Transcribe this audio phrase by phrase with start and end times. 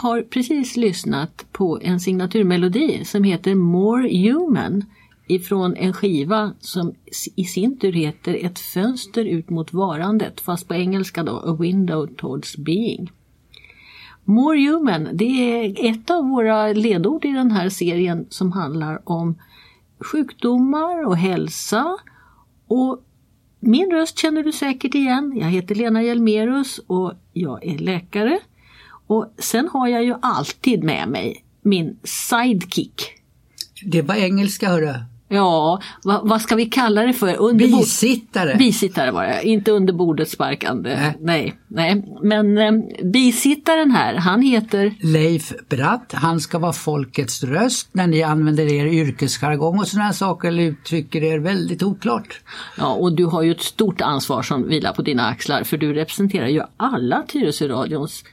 [0.00, 4.84] Har precis lyssnat på en signaturmelodi som heter More Human
[5.26, 6.94] ifrån en skiva som
[7.36, 12.06] i sin tur heter Ett fönster ut mot varandet fast på engelska då A Window
[12.06, 13.10] Towards Being.
[14.24, 19.38] More Human, det är ett av våra ledord i den här serien som handlar om
[19.98, 21.98] sjukdomar och hälsa.
[22.66, 23.02] Och
[23.58, 25.32] min röst känner du säkert igen.
[25.36, 28.38] Jag heter Lena Hjelmerus och jag är läkare.
[29.10, 33.12] Och sen har jag ju alltid med mig min sidekick.
[33.84, 34.94] Det var engelska hörru.
[35.28, 37.36] Ja, vad, vad ska vi kalla det för?
[37.36, 38.56] Under bisittare.
[38.56, 40.96] Bisittare var det, inte under bordet sparkande.
[40.96, 41.54] Nej, nej.
[41.68, 42.04] nej.
[42.22, 42.72] Men eh,
[43.04, 44.94] bisittaren här, han heter?
[45.00, 46.12] Leif Bratt.
[46.12, 51.22] Han ska vara folkets röst när ni använder er yrkesjargong och sådana saker eller uttrycker
[51.22, 52.40] er väldigt oklart.
[52.78, 55.92] Ja, och du har ju ett stort ansvar som vilar på dina axlar för du
[55.92, 58.24] representerar ju alla Tyresöradions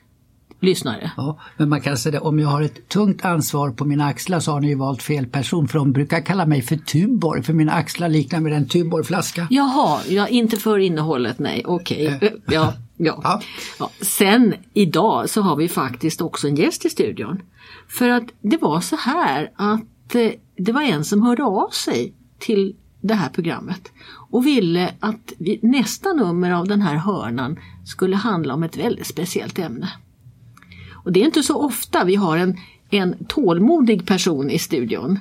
[0.60, 1.12] lyssnare.
[1.18, 4.40] Ja, men man kan säga att om jag har ett tungt ansvar på mina axlar
[4.40, 7.54] så har ni ju valt fel person för de brukar kalla mig för Tuborg för
[7.54, 9.48] mina axlar liknar med en Tuborgflaska.
[9.50, 12.16] Jaha, ja, inte för innehållet nej, okej.
[12.16, 12.30] Okay.
[12.30, 12.34] Äh.
[12.48, 13.20] Ja, ja.
[13.24, 13.42] ja.
[13.80, 13.90] ja.
[14.02, 17.42] Sen idag så har vi faktiskt också en gäst i studion.
[17.88, 22.14] För att det var så här att eh, det var en som hörde av sig
[22.40, 23.92] till det här programmet
[24.30, 29.60] och ville att nästa nummer av den här hörnan skulle handla om ett väldigt speciellt
[29.60, 29.90] ämne.
[31.08, 32.58] Och det är inte så ofta vi har en,
[32.90, 35.20] en tålmodig person i studion.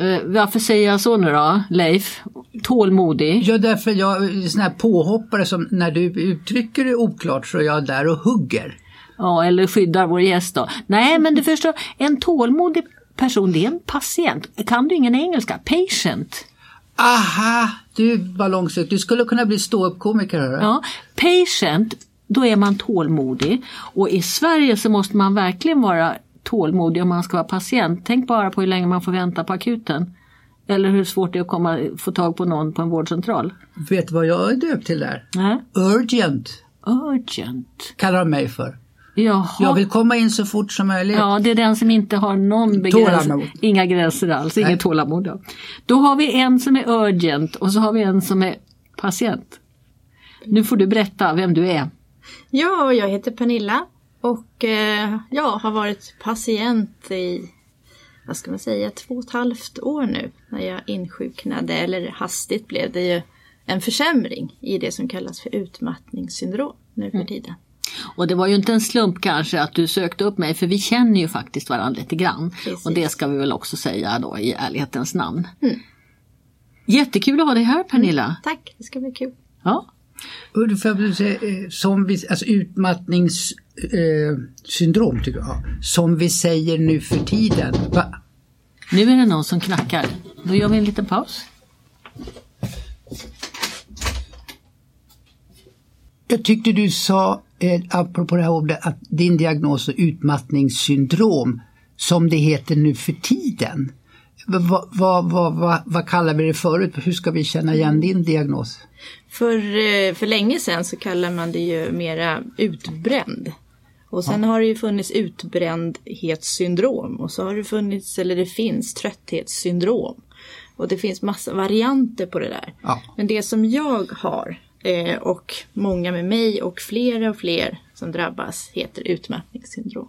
[0.00, 2.20] Uh, varför säger jag så nu då, Leif?
[2.62, 3.42] Tålmodig?
[3.42, 7.62] Ja, därför jag är sån här påhoppare som när du uttrycker det oklart så är
[7.62, 8.76] jag där och hugger.
[9.18, 10.68] Ja, eller skyddar vår gäst då.
[10.86, 12.84] Nej, men du förstår, en tålmodig
[13.16, 14.66] person det är en patient.
[14.66, 15.58] Kan du ingen engelska?
[15.64, 16.44] Patient.
[16.96, 18.90] Aha, du var långsökt.
[18.90, 20.38] Du skulle kunna bli ståuppkomiker.
[20.38, 20.82] Ja,
[21.16, 21.94] patient
[22.26, 23.62] då är man tålmodig.
[23.94, 28.00] Och i Sverige så måste man verkligen vara tålmodig om man ska vara patient.
[28.04, 30.14] Tänk bara på hur länge man får vänta på akuten.
[30.66, 33.52] Eller hur svårt det är att komma, få tag på någon på en vårdcentral.
[33.90, 35.24] Vet du vad jag är döpt till där?
[35.34, 35.58] Nej.
[35.74, 36.50] Urgent.
[36.86, 37.94] Urgent.
[37.96, 38.76] Kallar de mig för.
[39.14, 39.48] Jaha.
[39.60, 41.16] Jag vill komma in så fort som möjligt.
[41.16, 43.52] Ja, det är den som inte har någon begränsning.
[43.60, 45.24] Inga gränser alls, inget tålamod.
[45.24, 45.40] Då.
[45.86, 48.56] då har vi en som är urgent och så har vi en som är
[48.96, 49.60] patient.
[50.46, 51.90] Nu får du berätta vem du är.
[52.50, 53.86] Ja, jag heter Pernilla
[54.20, 57.50] och eh, jag har varit patient i,
[58.26, 62.68] vad ska man säga, två och ett halvt år nu när jag insjuknade, eller hastigt
[62.68, 63.22] blev det ju
[63.66, 67.26] en försämring i det som kallas för utmattningssyndrom nu för mm.
[67.26, 67.54] tiden.
[67.54, 68.10] Mm.
[68.16, 70.78] Och det var ju inte en slump kanske att du sökte upp mig för vi
[70.78, 72.50] känner ju faktiskt varandra lite grann.
[72.50, 72.86] Precis.
[72.86, 75.48] Och det ska vi väl också säga då i ärlighetens namn.
[75.62, 75.80] Mm.
[76.86, 78.24] Jättekul att ha dig här Pernilla!
[78.24, 79.34] Mm, tack, det ska bli kul!
[79.62, 79.91] Ja,
[81.70, 87.74] som vi, alltså utmattningssyndrom, eh, tycker jag, som vi säger nu för tiden.
[87.92, 88.22] Va?
[88.92, 90.06] Nu är det någon som knackar.
[90.44, 91.44] Då gör vi en liten paus.
[96.28, 101.60] Jag tyckte du sa, eh, apropå det här ordet, att din diagnos är utmattningssyndrom,
[101.96, 103.92] som det heter nu för tiden.
[104.46, 106.92] Vad, vad, vad, vad, kallar vi det förut?
[106.94, 108.78] Hur ska vi känna igen din diagnos?
[109.30, 113.52] För, eh, för länge sedan så kallar man det ju mera utbränd.
[114.10, 114.48] Och sen ja.
[114.48, 120.20] har det ju funnits utbrändhetssyndrom och så har det funnits, eller det finns trötthetssyndrom.
[120.76, 122.74] Och det finns massa varianter på det där.
[122.82, 123.02] Ja.
[123.16, 128.12] Men det som jag har eh, och många med mig och flera och fler som
[128.12, 130.08] drabbas heter utmattningssyndrom.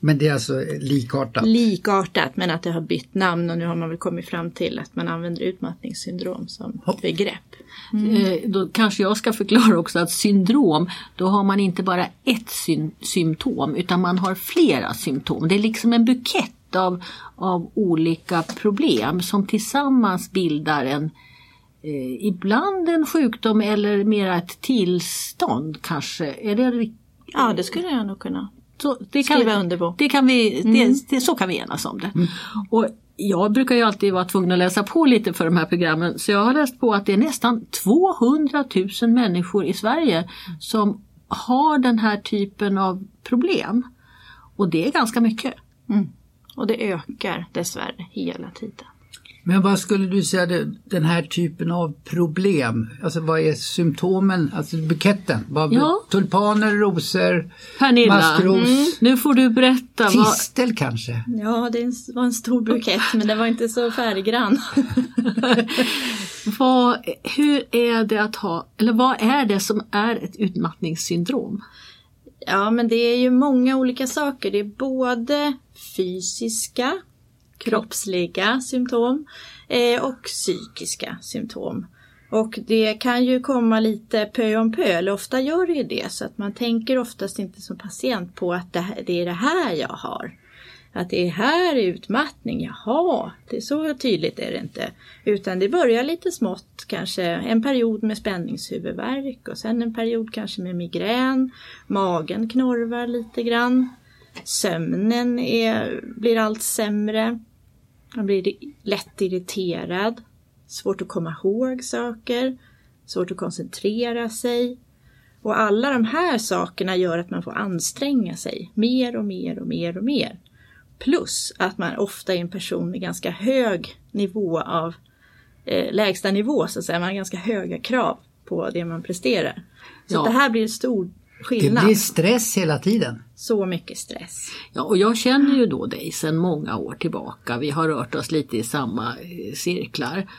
[0.00, 1.46] Men det är alltså likartat?
[1.46, 4.78] Likartat men att det har bytt namn och nu har man väl kommit fram till
[4.78, 7.02] att man använder utmattningssyndrom som Hopp.
[7.02, 7.56] begrepp.
[7.92, 8.16] Mm.
[8.16, 12.50] Eh, då kanske jag ska förklara också att syndrom, då har man inte bara ett
[12.50, 15.48] sy symptom utan man har flera symptom.
[15.48, 17.04] Det är liksom en bukett av,
[17.36, 21.04] av olika problem som tillsammans bildar en
[21.82, 26.32] eh, ibland en sjukdom eller mera ett tillstånd kanske.
[26.32, 26.90] Är det
[27.32, 28.48] Ja det skulle jag nog kunna
[28.82, 29.94] så det kan, Skriva under på.
[29.98, 30.72] Det kan vi, mm.
[30.72, 32.10] det, det, så kan vi enas om det.
[32.14, 32.26] Mm.
[32.70, 32.86] Och
[33.16, 36.32] jag brukar ju alltid vara tvungen att läsa på lite för de här programmen så
[36.32, 38.64] jag har läst på att det är nästan 200
[39.02, 40.28] 000 människor i Sverige
[40.60, 43.82] som har den här typen av problem.
[44.56, 45.54] Och det är ganska mycket.
[45.88, 46.08] Mm.
[46.56, 48.86] Och det ökar dessvärre hela tiden.
[49.42, 50.46] Men vad skulle du säga
[50.84, 55.46] den här typen av problem, alltså vad är symptomen, alltså buketten?
[55.48, 56.04] Vad, ja.
[56.10, 58.68] Tulpaner, rosor, Pernilla, maskros?
[58.68, 58.86] Mm.
[59.00, 60.08] Nu får du berätta.
[60.08, 60.78] Tistel vad...
[60.78, 61.24] kanske?
[61.26, 64.58] Ja, det var en stor bukett men den var inte så färggrann.
[66.58, 66.98] vad,
[67.36, 71.62] hur är det att ha, eller vad är det som är ett utmattningssyndrom?
[72.46, 74.50] Ja, men det är ju många olika saker.
[74.50, 75.52] Det är både
[75.96, 76.98] fysiska,
[77.64, 79.26] kroppsliga symptom
[79.68, 81.86] eh, och psykiska symptom.
[82.30, 86.12] Och det kan ju komma lite pö om pö, eller ofta gör det ju det,
[86.12, 89.32] så att man tänker oftast inte som patient på att det, här, det är det
[89.32, 90.32] här jag har.
[90.92, 94.90] Att det är här utmattning, jaha, det är så tydligt är det inte.
[95.24, 100.62] Utan det börjar lite smått, kanske en period med spänningshuvudvärk och sen en period kanske
[100.62, 101.50] med migrän.
[101.86, 103.88] Magen knorvar lite grann.
[104.44, 107.38] Sömnen är, blir allt sämre.
[108.16, 108.52] Man blir
[108.82, 110.22] lätt irriterad.
[110.66, 112.58] Svårt att komma ihåg saker.
[113.06, 114.78] Svårt att koncentrera sig.
[115.42, 119.66] Och alla de här sakerna gör att man får anstränga sig mer och mer och
[119.66, 120.38] mer och mer.
[120.98, 124.94] Plus att man ofta är en person med ganska hög nivå av
[125.64, 126.98] eh, lägsta nivå så att säga.
[126.98, 129.62] Man har ganska höga krav på det man presterar.
[130.06, 130.22] Så Ja.
[130.22, 131.10] det här blir en stor
[131.42, 131.82] skillnad.
[131.82, 133.22] Det blir stress hela tiden.
[133.40, 134.48] Så mycket stress.
[134.72, 137.58] Ja, och jag känner ju då dig sedan många år tillbaka.
[137.58, 140.30] Vi har rört oss lite i samma eh, cirklar.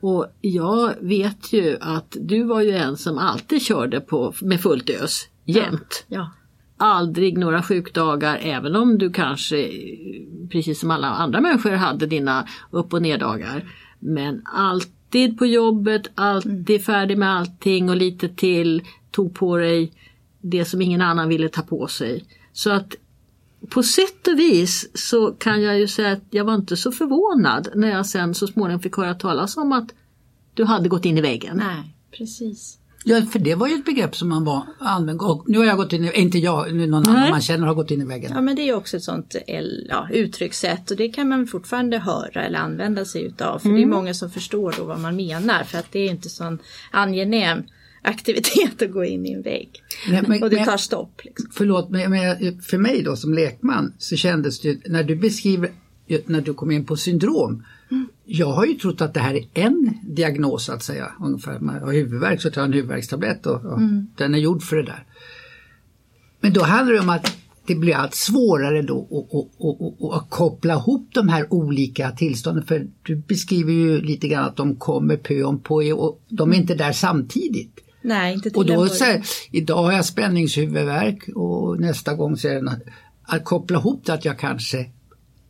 [0.00, 4.90] Och jag vet ju att du var ju en som alltid körde på, med fullt
[4.90, 6.04] ös, jämt.
[6.08, 6.30] Ja,
[6.76, 9.70] Aldrig några sjukdagar, även om du kanske,
[10.50, 13.72] precis som alla andra människor, hade dina upp och neddagar.
[13.98, 19.92] Men alltid på jobbet, alltid färdig med allting och lite till, tog på dig
[20.40, 22.24] det som ingen annan ville ta på sig.
[22.62, 22.94] Så att
[23.68, 27.68] på sätt och vis så kan jag ju säga att jag var inte så förvånad
[27.74, 29.88] när jag sen så småningom fick höra talas om att
[30.54, 31.56] du hade gått in i väggen.
[31.56, 32.78] nej, precis.
[33.04, 35.24] Ja, för det var ju ett begrepp som man var använde.
[35.24, 37.16] Och nu har jag gått in i, inte jag, nu någon Nej.
[37.16, 38.32] annan man känner har gått in i väggen.
[38.34, 39.36] Ja men det är också ett sånt
[39.88, 43.58] ja, uttryckssätt och det kan man fortfarande höra eller använda sig utav.
[43.58, 46.28] För det är många som förstår då vad man menar för att det är inte
[46.28, 46.58] sån
[46.90, 47.62] angenäm
[48.02, 49.70] aktivitet att gå in i en vägg.
[50.08, 51.20] Nej, men- och det tar stopp.
[51.24, 51.50] Liksom.
[51.52, 55.70] Förlåt, men, men för mig då som lekman så kändes det, när du beskriver,
[56.26, 57.62] när du kom in på syndrom,
[58.24, 61.12] jag har ju trott att det här är en diagnos att säga.
[61.20, 63.80] Ungefär, man har huvudvärk så tar en huvudvärkstablett och, och
[64.16, 65.04] den är gjord för det där.
[66.40, 67.36] Men då handlar det om att
[67.66, 69.26] det blir allt svårare då
[70.12, 72.64] att, koppla ihop de här olika tillstånden.
[72.64, 76.56] För du beskriver ju lite grann att de kommer pö om pö och de är
[76.56, 77.80] inte där samtidigt.
[78.02, 82.48] Nej, inte till Och då så här, idag har jag spänningshuvudvärk och nästa gång så
[82.48, 82.82] är det något,
[83.22, 84.90] att koppla ihop det att jag kanske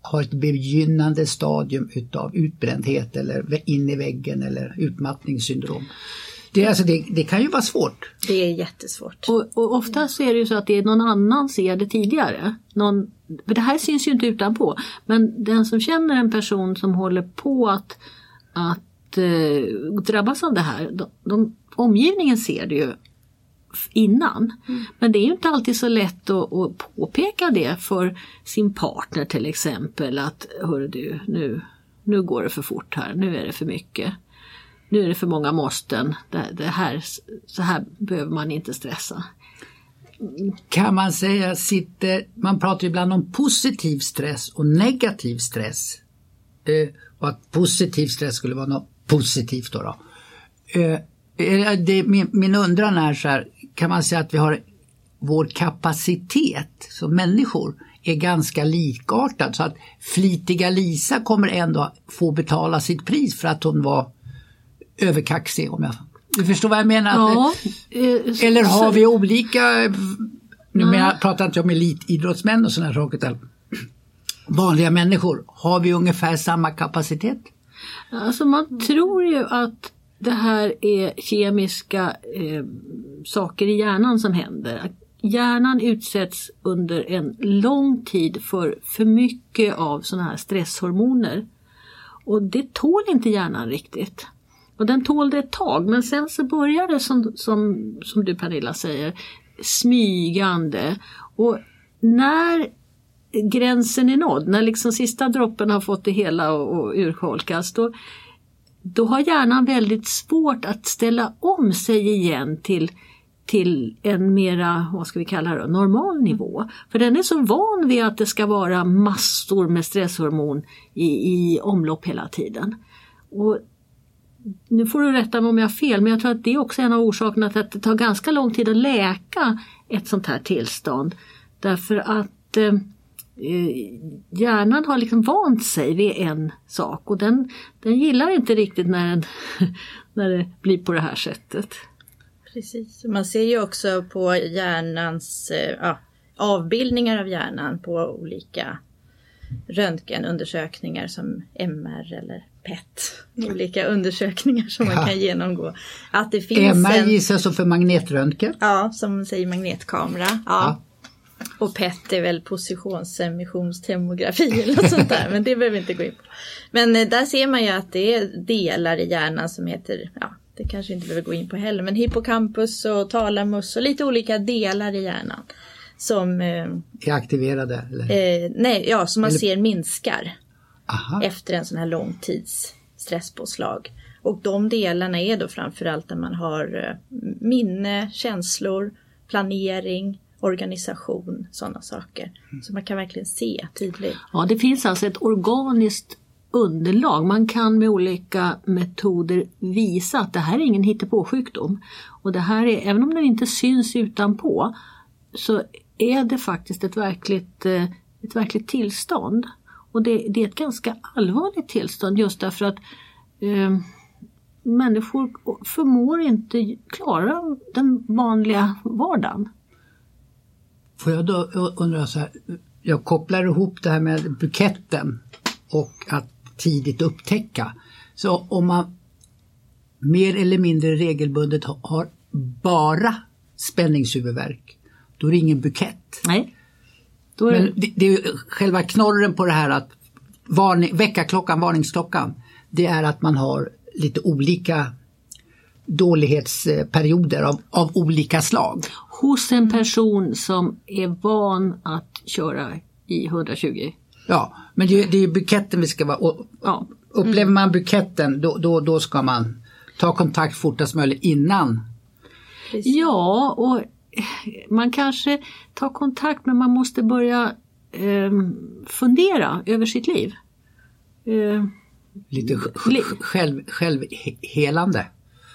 [0.02, 5.84] har ett begynnande stadium utav utbrändhet eller in i väggen eller utmattningssyndrom.
[6.52, 8.10] Det, alltså det, det kan ju vara svårt.
[8.26, 9.28] Det är jättesvårt.
[9.28, 11.86] Och, och ofta så är det ju så att det är någon annan ser det
[11.86, 12.54] tidigare.
[12.74, 13.10] Någon,
[13.46, 14.76] för det här syns ju inte utanpå.
[15.06, 17.98] Men den som känner en person som håller på att,
[18.52, 18.80] att
[19.18, 19.62] eh,
[20.02, 20.90] drabbas av det här.
[20.92, 22.92] De, de, omgivningen ser det ju
[23.92, 24.52] innan.
[24.98, 29.24] Men det är ju inte alltid så lätt att, att påpeka det för sin partner
[29.24, 30.18] till exempel.
[30.18, 31.60] Att hörru du, nu,
[32.04, 34.14] nu går det för fort här, nu är det för mycket.
[34.88, 36.14] Nu är det för många måsten.
[36.30, 37.04] Det, det här,
[37.46, 39.24] så här behöver man inte stressa.
[40.68, 45.96] Kan man säga sitter, man pratar ju ibland om positiv stress och negativ stress.
[46.64, 46.88] Eh,
[47.18, 49.82] och att positiv stress skulle vara något positivt då.
[49.82, 49.96] då.
[50.80, 50.98] Eh,
[51.86, 54.60] det, min, min undran är så här, kan man säga att vi har
[55.18, 59.74] vår kapacitet som människor är ganska likartad så att
[60.14, 64.10] flitiga Lisa kommer ändå få betala sitt pris för att hon var
[64.98, 65.94] överkaxig om jag
[66.36, 67.10] du förstår vad jag menar?
[67.10, 67.54] Ja,
[67.90, 69.60] det- eh, eller har vi olika,
[70.72, 73.38] nu menar, pratar inte jag om elitidrottsmän och sådana saker
[74.46, 77.38] vanliga människor, har vi ungefär samma kapacitet?
[78.10, 82.64] Alltså man tror ju att det här är kemiska eh,
[83.24, 84.92] saker i hjärnan som händer.
[85.22, 91.46] Hjärnan utsätts under en lång tid för för mycket av sådana här stresshormoner.
[92.24, 94.26] Och det tål inte hjärnan riktigt.
[94.76, 98.34] Och den tål det ett tag men sen så börjar det som, som, som du
[98.34, 99.14] Pernilla säger
[99.62, 100.96] smygande.
[101.36, 101.58] Och
[102.00, 102.70] när
[103.32, 107.92] gränsen är nådd, när liksom sista droppen har fått det hela att urholkas, då,
[108.82, 112.90] då har hjärnan väldigt svårt att ställa om sig igen till,
[113.46, 116.68] till en mera, vad ska vi kalla det, normal nivå.
[116.92, 120.62] För den är så van vid att det ska vara massor med stresshormon
[120.94, 122.74] i, i omlopp hela tiden.
[123.30, 123.58] Och
[124.68, 126.58] nu får du rätta mig om jag har fel, men jag tror att det är
[126.58, 129.58] också en av orsakerna till att det tar ganska lång tid att läka
[129.88, 131.14] ett sånt här tillstånd.
[131.60, 132.72] Därför att eh,
[134.30, 137.48] hjärnan har liksom vant sig vid en sak och den,
[137.82, 139.22] den gillar inte riktigt när, den,
[140.14, 141.74] när det blir på det här sättet.
[142.54, 145.98] Precis, man ser ju också på hjärnans eh, ja,
[146.36, 148.78] avbildningar av hjärnan på olika
[149.68, 153.12] röntgenundersökningar som MR eller PET.
[153.50, 155.06] Olika undersökningar som man Ja.
[155.06, 155.74] kan genomgå.
[156.10, 158.54] Att det finns MR en, gissas så för magnetröntgen.
[158.60, 160.26] ja, som säger magnetkamera.
[160.30, 160.40] Ja.
[160.46, 160.82] Ja.
[161.58, 166.02] Och PET är väl positionsemissionstomografi eller något sånt där, men det behöver vi inte gå
[166.02, 166.22] in på.
[166.70, 170.34] Men eh, där ser man ju att det är delar i hjärnan som heter, ja,
[170.56, 174.38] det kanske inte behöver gå in på heller, men hippocampus och talamus och lite olika
[174.38, 175.40] delar i hjärnan.
[175.98, 176.66] Som, eh,
[177.06, 177.84] Är aktiverade.
[177.92, 178.44] Eller?
[178.44, 180.36] eh, nej, ja, som man Eller- ser minskar
[180.86, 181.22] Aha.
[181.24, 183.92] efter en sån här långtids stresspåslag.
[184.22, 186.96] Och de delarna är då framförallt där man har eh,
[187.40, 188.92] minne, känslor,
[189.28, 192.32] planering, organisation, sådana saker.
[192.62, 194.16] Så man kan verkligen se tydligt.
[194.32, 196.16] Ja, det finns alltså ett organiskt
[196.50, 197.26] underlag.
[197.26, 201.80] Man kan med olika metoder visa att det här är ingen hittepåsjukdom.
[202.22, 204.74] Och det här är, även om den inte syns utanpå,
[205.34, 205.62] så
[205.98, 207.84] är det faktiskt ett verkligt, eh,
[208.22, 209.46] ett verkligt tillstånd.
[209.92, 212.76] Och det, det är ett ganska allvarligt tillstånd just därför att
[213.40, 213.78] eh,
[214.62, 215.30] människor
[215.64, 219.48] förmår inte klara den vanliga vardagen.
[221.00, 221.42] Får jag då
[221.76, 222.30] undra så här,
[222.82, 225.20] jag kopplar ihop det här med buketten
[225.70, 227.74] och att tidigt upptäcka.
[228.14, 228.96] Så om man
[229.98, 232.08] mer eller mindre regelbundet ha- har
[232.62, 233.14] bara
[233.56, 234.78] spänningshuvudvärk,
[235.18, 236.20] då är det ingen bukett.
[236.26, 236.56] Nej.
[237.40, 239.88] Är Men det, det är själva knorren på det här att
[240.46, 242.34] varning, väckarklockan, varningsklockan,
[242.70, 244.92] det är att man har lite olika
[245.96, 248.84] dålighetsperioder av, av olika slag.
[249.20, 252.72] hos en person som är van att köra
[253.06, 253.92] i 120.
[254.28, 256.16] Ja, men det, är- det är buketten vi ska vara...
[256.16, 259.62] Och Ja, upplever man buketten då, då, då ska man
[259.98, 261.80] ta kontakt fortast möjligt innan.
[262.72, 263.80] Ja och
[264.70, 265.38] man kanske
[265.74, 267.52] tar kontakt men man måste börja
[267.92, 268.30] eh,
[268.86, 270.32] fundera över sitt liv.
[271.24, 271.64] Eh,
[272.28, 275.06] Lite sj- Li- sj- själv, självhelande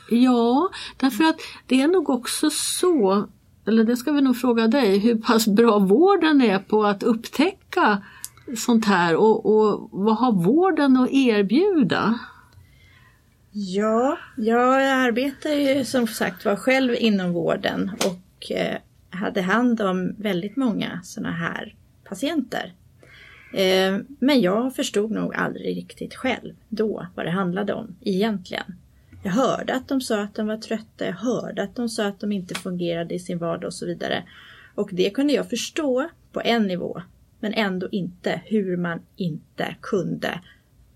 [0.09, 3.27] ja, därför att det är nog också så,
[3.67, 8.01] eller det ska vi nog fråga dig, hur pass bra vården är på att upptäcka
[8.57, 12.19] sånt här och, och vad har vården att erbjuda?
[13.51, 18.77] Ja, jag arbetar ju som sagt var själv inom vården och eh,
[19.09, 22.73] hade hand om väldigt många sådana här patienter.
[23.53, 28.75] Eh, men jag förstod nog aldrig riktigt själv då vad det handlade om egentligen.
[29.25, 32.19] Jag hörde att de sa att de var trötta, jag hörde att de sa att
[32.19, 34.23] de inte fungerade i sin vardag och så vidare.
[34.75, 37.01] Och det kunde jag förstå på en nivå,
[37.39, 40.41] men ändå inte hur man inte kunde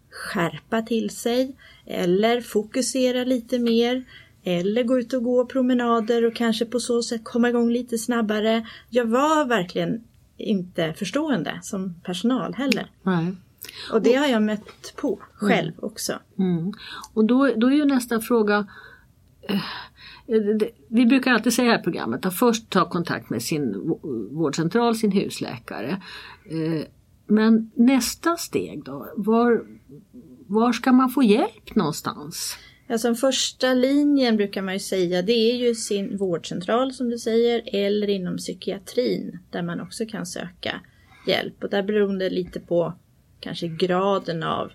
[0.09, 1.55] skärpa till sig
[1.86, 4.03] eller fokusera lite mer
[4.43, 8.67] eller gå ut och gå promenader och kanske på så sätt komma igång lite snabbare.
[8.89, 10.03] Jag var verkligen
[10.38, 12.91] inte förstående som personal heller.
[13.03, 13.36] Nej.
[13.91, 16.13] Och det har jag mött på själv också.
[16.39, 16.73] Mm.
[17.13, 18.67] Och då, då är ju nästa fråga
[19.41, 19.61] eh,
[20.59, 24.33] det- Vi brukar alltid säga här i programmet att först ta kontakt med sin vå-
[24.35, 26.01] vårdcentral, sin husläkare.
[26.49, 26.83] Eh,
[27.27, 29.07] Men nästa steg då?
[29.15, 29.63] Var,
[30.47, 32.57] var ska man få hjälp någonstans?
[32.88, 37.17] Ja, som första linjen brukar man ju säga det är ju sin vårdcentral som du
[37.17, 40.81] säger eller inom psykiatrin där man också kan söka
[41.27, 41.63] hjälp.
[41.63, 42.93] Och där beror det lite på
[43.39, 44.72] kanske graden av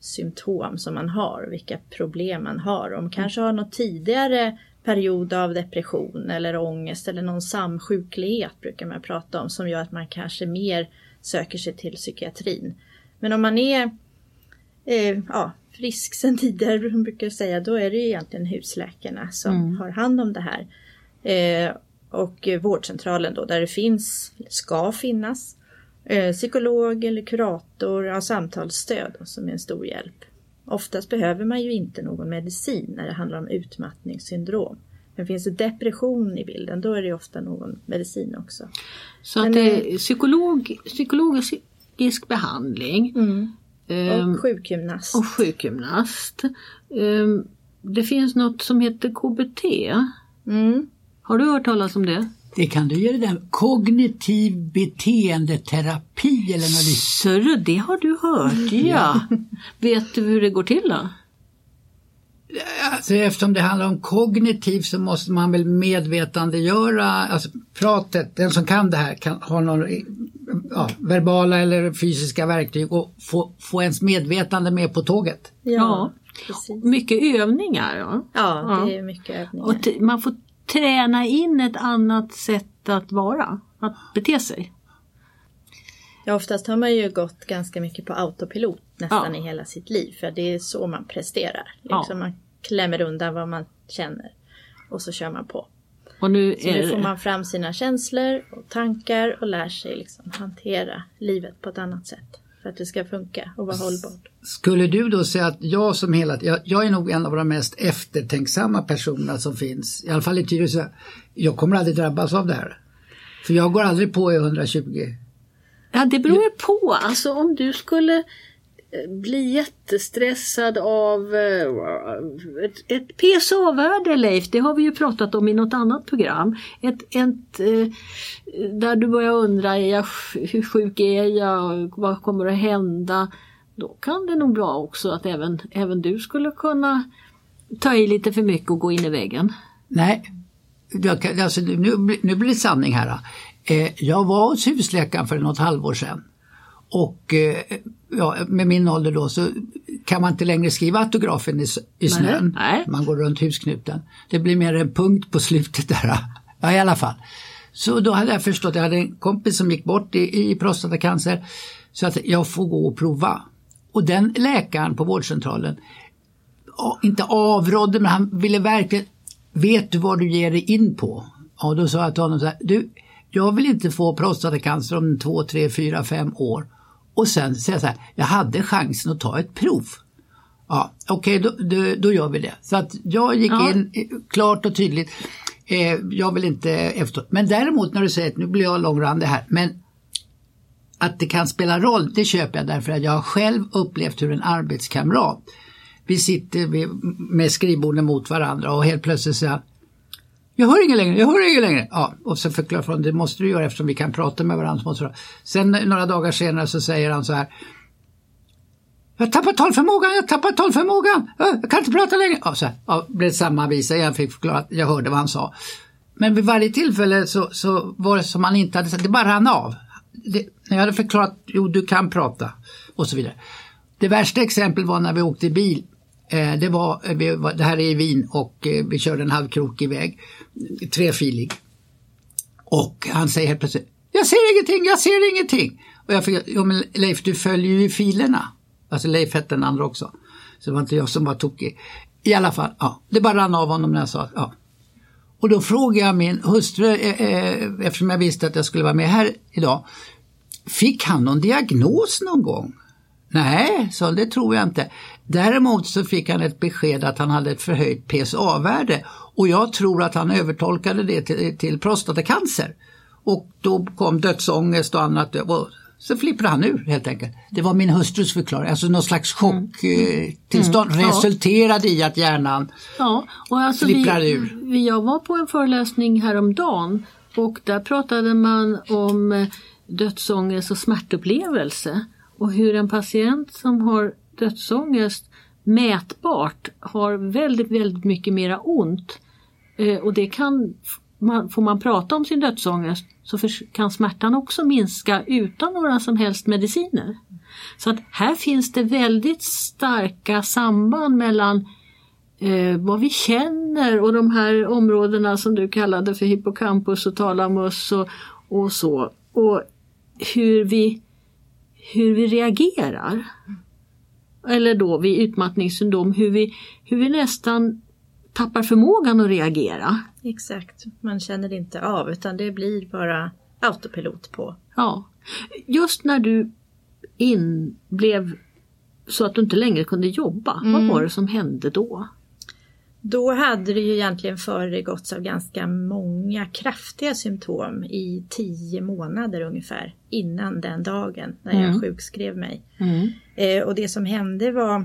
[0.00, 2.92] symptom som man har vilka problem man har.
[2.92, 8.86] Om man kanske har något tidigare period av depression eller ångest eller någon samsjuklighet brukar
[8.86, 10.88] man prata om som gör att man kanske mer
[11.20, 12.74] söker sig till psykiatrin.
[13.20, 13.90] Men om man är
[14.84, 19.76] eh, ja, frisk sedan tidigare brukar jag säga, då är det egentligen husläkarna som Mm.
[19.76, 20.66] har hand om det här.
[21.22, 21.76] Eh,
[22.10, 25.56] och vårdcentralen då där det finns, ska finnas,
[26.32, 30.24] psykolog eller kurator, ja, samtalsstöd som är en stor hjälp.
[30.64, 34.76] Oftast behöver man ju inte någon medicin när det handlar om utmattningssyndrom.
[35.16, 38.68] Men finns det depression i bilden då är det ofta någon medicin också.
[39.22, 43.14] Så att Men, det är psykolog, psykologisk behandling
[43.88, 45.14] ehm, Och sjukgymnast.
[45.16, 46.42] och sjukgymnast.
[47.00, 47.48] Ehm,
[47.82, 49.64] Det finns något som heter KBT.
[50.46, 50.90] Mm.
[51.22, 52.28] Har du hört talas om det?
[52.56, 57.64] Det kan du göra den kognitiv beteendeterapi eller något liknande.
[57.64, 59.20] Det har du hört ja.
[59.78, 61.08] Vet du hur det går till då?
[62.92, 68.64] Alltså, eftersom det handlar om kognitiv så måste man väl medvetandegöra, alltså pratet, den som
[68.66, 69.86] kan det här kan ha några
[70.70, 75.52] ja, verbala eller fysiska verktyg och få, få ens medvetande med på tåget.
[75.62, 76.12] Ja, Ja.
[76.46, 76.84] precis.
[76.84, 77.96] Mycket övningar.
[77.96, 78.24] Ja.
[78.34, 78.84] Ja, Ja.
[78.86, 79.66] det är mycket övningar.
[79.66, 80.34] Och man får
[80.66, 84.72] träna in ett annat sätt att vara, att bete sig.
[86.26, 89.40] Ja, oftast har man ju gått ganska mycket på autopilot nästan Ja.
[89.40, 90.16] i hela sitt liv.
[90.20, 91.74] För det är så man presterar.
[91.82, 92.14] Liksom Ja.
[92.14, 94.32] Man klämmer undan vad man känner.
[94.90, 95.66] Och så kör man på.
[96.20, 100.30] Och nu Så nu får man fram sina känslor och tankar och lär sig liksom
[100.38, 102.40] hantera livet på ett annat sätt.
[102.64, 104.28] För att det ska funka och vara hållbart.
[104.42, 107.48] Skulle du då säga att jag som hela jag, jag är nog en av de
[107.48, 110.84] mest eftertänksamma personerna som finns, i alla fall i Tyresö.
[111.34, 112.78] Jag kommer aldrig drabbas av det här.
[113.46, 114.80] För jag går aldrig på i 120.
[115.92, 116.98] Ja, det beror ju på.
[117.02, 118.22] Alltså om du skulle
[119.08, 125.54] bli jättestressad av eh, ett, ett PSA-värde Leif, det har vi ju pratat om i
[125.54, 126.56] något annat program.
[126.80, 127.92] Ett, ett, eh,
[128.80, 133.30] där du börjar undra, är jag, hur sjuk är jag, vad kommer att hända?
[133.76, 137.04] Då kan det nog vara också att även, även du skulle kunna
[137.80, 139.52] ta i lite för mycket och gå in i väggen.
[139.88, 140.22] Nej,
[140.92, 143.18] jag, alltså, nu, blir- nu blir det sanning här.
[143.64, 146.24] Eh, jag var hos husläkaren för något halvår sedan.
[146.94, 147.56] Och eh,
[148.10, 149.48] ja, med min ålder då så
[150.04, 151.66] kan man inte längre skriva autografen i,
[151.98, 152.56] i snön.
[152.58, 152.84] nej.
[152.88, 154.00] Man går runt husknuten.
[154.30, 156.18] Det blir mer en punkt på slutet där.
[156.60, 157.14] Ja, i alla fall.
[157.72, 161.44] Så då hade jag förstått, jag hade en kompis som gick bort i, i prostatacancer.
[161.92, 163.42] Så att jag får gå och prova.
[163.92, 165.76] Och den läkaren på vårdcentralen
[167.02, 169.04] inte avrådde men han ville verkligen,
[169.52, 171.24] vet du vad du ger dig in på?
[171.60, 172.90] Ja, då sa jag till honom så här, du,
[173.30, 176.66] jag vill inte få prostatacancer om två, tre, fyra, fem år.
[177.14, 179.86] Och sen säga så här, jag hade chansen att ta ett prov.
[180.68, 182.54] Ja, okej, då, då, då gör vi det.
[182.62, 183.70] Så att jag gick Ja.
[183.70, 185.10] in eh, klart och tydligt.
[185.66, 187.24] Eh, jag vill inte efter.
[187.30, 189.82] Men däremot när du säger att nu blir jag långrandig här, men
[190.98, 194.32] att det kan spela roll, det köper jag därför att jag har själv upplevt hur
[194.32, 195.38] en arbetskamrat,
[196.06, 196.88] vi sitter
[197.34, 199.62] med skrivborden mot varandra och helt plötsligt säger
[200.56, 201.88] jag hör inget längre, jag hör inget längre.
[201.90, 205.14] Ja, och så förklarar jag det måste du göra eftersom vi kan prata med varandra.
[205.44, 207.46] Sen några dagar senare så säger han så här,
[209.16, 212.38] jag tappar talförmågan, jag tappar talförmågan, jag kan inte prata längre.
[212.44, 215.18] Ja, så här, ja, blev det samma visa igen, fick förklara att jag hörde vad
[215.18, 215.54] han sa.
[216.14, 219.24] Men vid varje tillfälle så, så var det som han inte hade sagt, det bara
[219.24, 219.74] rann av.
[220.12, 222.50] Det, när jag hade förklarat, jo du kan prata
[222.96, 223.34] och så vidare.
[223.98, 225.84] Det värsta exemplet var när vi åkte bil.
[226.28, 229.88] Eh, det, eh, var, det här är i Wien och eh, vi körde en halvkrokig
[229.88, 230.18] väg,
[230.92, 231.52] trefilig.
[232.64, 235.82] Och han säger helt plötsligt, jag ser ingenting, jag ser ingenting.
[236.06, 238.48] Och jag fick, jo men Leif du följer ju filerna.
[238.88, 240.12] Alltså Leif hette den andra också.
[240.58, 241.78] Så det var inte jag som var tokig.
[242.22, 244.52] I alla fall, ja, det bara rann av honom när jag sa, ja.
[245.40, 249.08] Och då frågade jag min hustru, eh, eftersom jag visste att jag skulle vara med
[249.08, 249.84] här idag.
[250.66, 252.72] Fick han någon diagnos någon gång?
[253.28, 254.90] Nej, så det tror jag inte.
[255.26, 259.04] Däremot så fick han ett besked att han hade ett förhöjt PSA-värde
[259.36, 262.74] och jag tror att han övertolkade det till, till prostatacancer.
[263.24, 267.32] Och då kom dödsångest och annat och så flippade han ur helt enkelt.
[267.50, 271.08] Det var min hustrus förklaring, alltså någon slags chocktillstånd Mm, ja.
[271.08, 274.58] resulterade i att hjärnan Ja, och alltså vi, Flipprar ur.
[274.62, 277.06] vi, jag var på en föreläsning häromdagen
[277.36, 279.46] och där pratade man om eh,
[279.86, 282.04] dödsångest och smärtupplevelse
[282.38, 285.30] och hur en patient som har dödsångest
[285.62, 289.20] mätbart har väldigt, väldigt mycket mera ont.
[289.76, 290.74] Eh, och det kan,
[291.18, 296.00] man, får man prata om sin dödsångest så för, kan smärtan också minska utan några
[296.00, 297.16] som helst mediciner.
[297.78, 301.66] Så att här finns det väldigt starka samband mellan
[302.38, 307.92] eh, vad vi känner och de här områdena som du kallade för hippocampus och talamus
[307.92, 308.08] och,
[308.48, 309.12] och så.
[309.32, 309.62] Och
[310.34, 311.02] hur vi,
[311.94, 313.24] hur vi reagerar.
[314.48, 316.54] Eller då vid utmattningssyndrom, hur vi,
[316.84, 317.82] hur vi nästan
[318.32, 319.98] tappar förmågan att reagera.
[320.22, 323.30] Exakt, man känner inte av utan det blir bara
[323.60, 324.56] autopilot på.
[324.76, 325.04] Ja.
[325.66, 326.50] Just när du
[327.16, 328.32] in blev
[329.06, 332.08] så att du inte längre kunde jobba, vad var det som hände då?
[333.06, 339.94] Då hade det ju egentligen föregåtts av ganska många kraftiga symptom i tio månader ungefär
[340.10, 341.80] innan den dagen när jag Mm.
[341.80, 342.62] sjukskrev mig.
[343.36, 344.80] Eh, och det som hände var,